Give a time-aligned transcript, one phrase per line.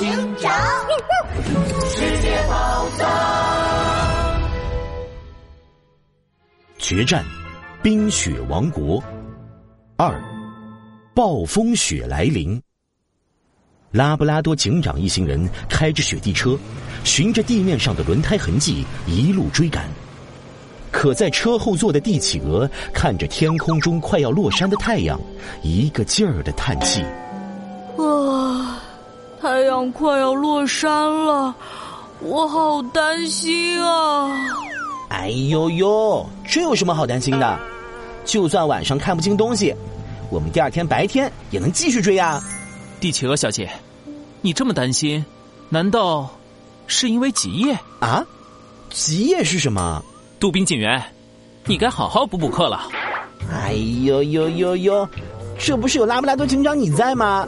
[0.00, 0.08] 警
[0.38, 0.50] 长，
[1.90, 4.40] 世界宝藏，
[6.78, 7.22] 决战
[7.82, 9.04] 冰雪王国
[9.98, 10.18] 二，
[11.14, 12.58] 暴风雪来临。
[13.90, 16.58] 拉布拉多警长一行人开着雪地车，
[17.04, 19.86] 循着地面上的轮胎痕迹一路追赶。
[20.90, 25.20] 可在车后座的帝企鹅看着天空中快要落山的太阳，
[25.62, 27.04] 一个劲儿的叹气。
[29.92, 30.90] 快要落山
[31.24, 31.54] 了，
[32.20, 34.30] 我好担心啊！
[35.10, 37.58] 哎呦呦，这有什么好担心的？
[38.24, 39.74] 就算晚上看不清东西，
[40.30, 42.42] 我们第二天白天也能继续追呀。
[43.00, 43.70] 帝企鹅小姐，
[44.40, 45.24] 你这么担心，
[45.68, 46.28] 难道
[46.86, 48.24] 是因为极夜啊？
[48.90, 50.02] 极夜是什么？
[50.38, 51.02] 杜宾警员，
[51.64, 52.88] 你该好好补补课了。
[53.50, 53.72] 哎
[54.04, 55.08] 呦呦呦呦，
[55.58, 57.46] 这不是有拉布拉多警长你在吗？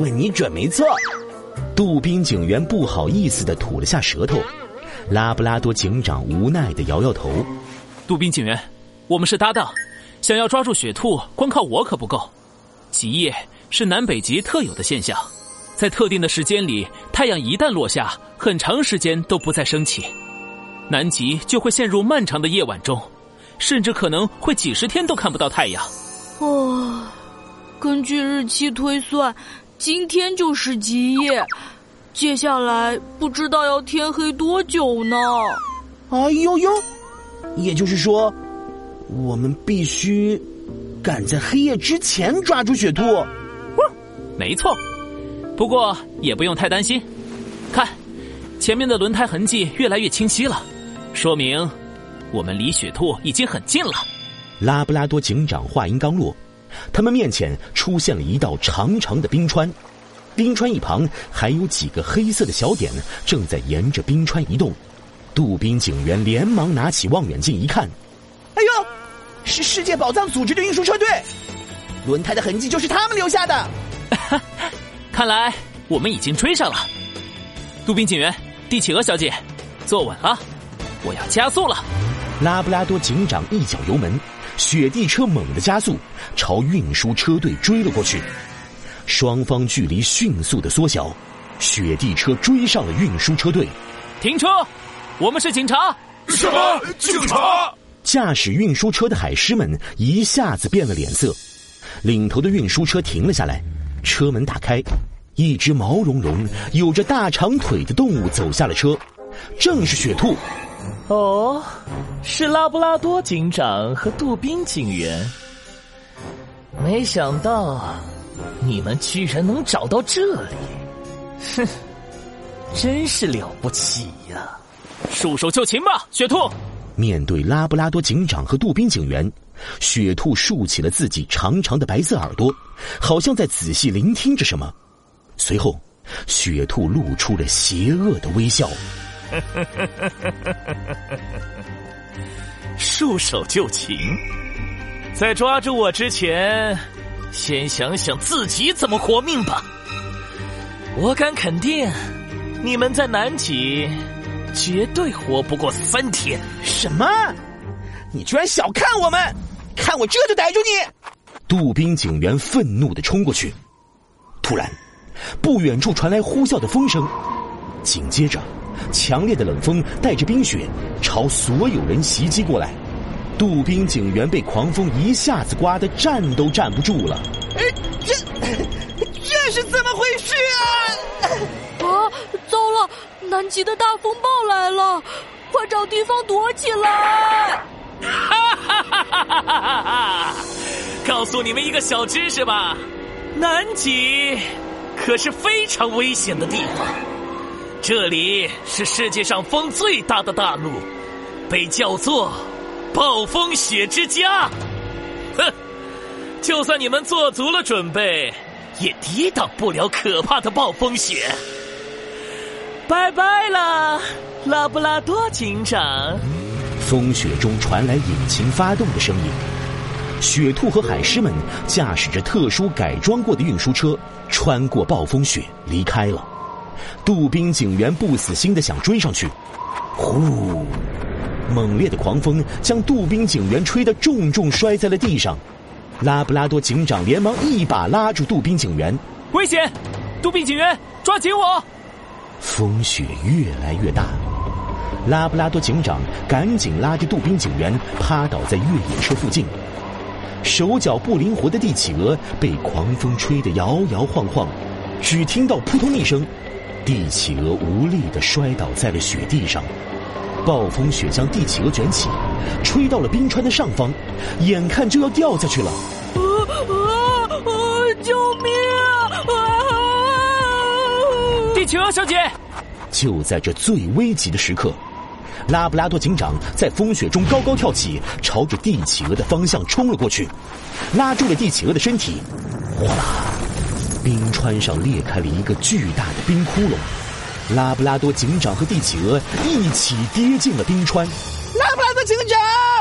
[0.00, 0.84] 问你准没错。
[1.74, 4.38] 杜宾警员不好意思的吐了下舌头，
[5.08, 7.30] 拉布拉多警长无奈的摇摇头。
[8.06, 8.58] 杜宾警员，
[9.06, 9.70] 我们是搭档，
[10.20, 12.28] 想要抓住雪兔，光靠我可不够。
[12.90, 13.34] 极夜
[13.70, 15.16] 是南北极特有的现象，
[15.74, 20.04] 在特定的时间里，太阳一旦落下，很长时间都不再升起。
[20.88, 23.00] 南极就会陷入漫长的夜晚中，
[23.58, 25.82] 甚至可能会几十天都看不到太阳。
[26.40, 27.06] 哦，
[27.78, 29.34] 根据日期推算，
[29.80, 31.42] 今天就是极夜，
[32.12, 35.16] 接下来不知道要天黑多久呢。
[36.10, 36.70] 哎呦呦，
[37.56, 38.30] 也就是说，
[39.24, 40.38] 我们必须
[41.02, 43.02] 赶在黑夜之前抓住雪兔。
[44.38, 44.76] 没错，
[45.56, 47.00] 不过也不用太担心，
[47.72, 47.88] 看，
[48.60, 50.62] 前面的轮胎痕迹越来越清晰了。
[51.14, 51.66] 说明，
[52.32, 53.92] 我们离雪兔已经很近了。
[54.58, 56.36] 拉布拉多警长话音刚落，
[56.92, 59.72] 他们面前出现了一道长长的冰川，
[60.34, 62.92] 冰川一旁还有几个黑色的小点
[63.24, 64.72] 正在沿着冰川移动。
[65.34, 67.88] 杜宾警员连忙拿起望远镜一看，
[68.54, 68.86] 哎呦，
[69.44, 71.06] 是世界宝藏组织的运输车队，
[72.06, 73.68] 轮胎的痕迹就是他们留下的。
[75.12, 75.54] 看来
[75.88, 76.86] 我们已经追上了。
[77.86, 78.34] 杜宾警员，
[78.68, 79.32] 帝企鹅小姐，
[79.86, 80.38] 坐稳了。
[81.02, 81.82] 我要加速了！
[82.42, 84.18] 拉布拉多警长一脚油门，
[84.60, 85.96] 雪地车猛地加速，
[86.36, 88.20] 朝运输车队追了过去。
[89.06, 91.16] 双方距离迅速的缩小，
[91.58, 93.66] 雪地车追上了运输车队。
[94.20, 94.46] 停车！
[95.18, 95.96] 我们是警察。
[96.28, 97.72] 什么警察？
[98.02, 101.34] 驾驶运输车的海狮们一下子变了脸色。
[102.02, 103.62] 领头的运输车停了下来，
[104.02, 104.82] 车门打开，
[105.36, 108.94] 一只毛茸茸、有着大长腿的动物走下了车，
[109.58, 110.36] 正是雪兔。
[111.08, 111.62] 哦，
[112.22, 115.28] 是拉布拉多警长和杜宾警员。
[116.84, 117.94] 没想到
[118.60, 120.54] 你们居然能找到这里，
[121.56, 121.66] 哼，
[122.74, 124.56] 真是了不起呀！
[125.10, 126.36] 束手就擒吧，雪兔！
[126.94, 129.30] 面对拉布拉多警长和杜宾警员，
[129.80, 132.54] 雪兔竖起了自己长长的白色耳朵，
[133.00, 134.72] 好像在仔细聆听着什么。
[135.36, 135.78] 随后，
[136.26, 138.68] 雪兔露出了邪恶的微笑。
[142.78, 143.98] 束手就擒，
[145.12, 146.76] 在抓住我之前，
[147.30, 149.62] 先想想自己怎么活命吧。
[150.96, 151.88] 我敢肯定，
[152.62, 153.88] 你们在南极
[154.54, 156.40] 绝对活不过三天。
[156.62, 157.06] 什么？
[158.12, 159.34] 你居然小看我们？
[159.76, 160.66] 看我这就逮住你！
[161.48, 163.52] 杜宾警员愤怒的冲过去。
[164.42, 164.70] 突然，
[165.40, 167.06] 不远处传来呼啸的风声，
[167.82, 168.40] 紧接着。
[168.92, 170.66] 强烈的冷风带着冰雪
[171.02, 172.70] 朝所有人袭击过来，
[173.38, 177.20] 杜宾警员被狂风一下子刮得站都站不住了。
[178.04, 178.14] 这
[179.22, 181.86] 这是怎么回事啊？
[181.86, 182.10] 啊！
[182.48, 182.90] 糟了，
[183.28, 185.02] 南极的大风暴来了，
[185.52, 187.62] 快找地方躲起来！
[188.02, 190.34] 哈哈哈哈哈哈！
[191.06, 192.76] 告诉你们一个小知识吧，
[193.36, 194.38] 南极
[194.96, 196.86] 可是非常危险的地方。
[197.82, 200.70] 这里是世界上风最大的大陆，
[201.48, 202.30] 被叫做
[202.92, 204.50] “暴风雪之家”。
[205.36, 205.52] 哼，
[206.42, 208.32] 就算你们做足了准备，
[208.80, 211.34] 也抵挡不了可怕的暴风雪。
[212.86, 213.98] 拜拜了，
[214.44, 216.18] 拉布拉多警长。
[216.86, 219.30] 风雪中传来引擎发动的声音，
[220.20, 221.32] 雪兔和海狮们
[221.66, 223.98] 驾驶着特殊改装过的运输车，
[224.28, 226.22] 穿过暴风雪离开了。
[227.04, 229.28] 杜宾警员不死心的想追上去，
[229.96, 230.64] 呼！
[231.52, 235.36] 猛烈的狂风将杜宾警员吹得重重摔在了地上。
[236.00, 238.96] 拉布拉多警长连忙一把拉住杜宾警员，
[239.32, 239.70] 危险！
[240.22, 241.62] 杜宾警员，抓紧我！
[242.40, 244.04] 风雪越来越大，
[245.08, 249.44] 拉布拉多警长赶紧拉着杜宾警员趴倒在越野车附近。
[250.42, 254.48] 手脚不灵活的帝企鹅被狂风吹得摇摇晃晃，
[255.02, 256.24] 只听到扑通一声，
[256.90, 259.62] 帝企鹅无力的摔倒在了雪地上。
[260.44, 262.08] 暴风雪将帝企鹅卷起，
[262.64, 263.92] 吹到了冰川的上方，
[264.40, 265.70] 眼看就要掉下去了。
[265.70, 267.54] 啊啊啊！
[268.02, 269.22] 救命啊！
[271.54, 272.16] 帝企鹅小姐，
[272.90, 274.72] 就在这最危急的时刻。
[275.46, 280.28] 拉布拉多警长在风雪中高高跳起，朝着帝企鹅的方向冲了过去，
[280.94, 282.20] 拉住了帝企鹅的身体。
[282.80, 283.04] 哗啦，
[284.10, 291.06] 冰川上裂开了一个巨大的冰窟窿，拉布拉多警长和帝企鹅一起跌进了冰川。
[291.06, 292.79] 拉布拉多警长。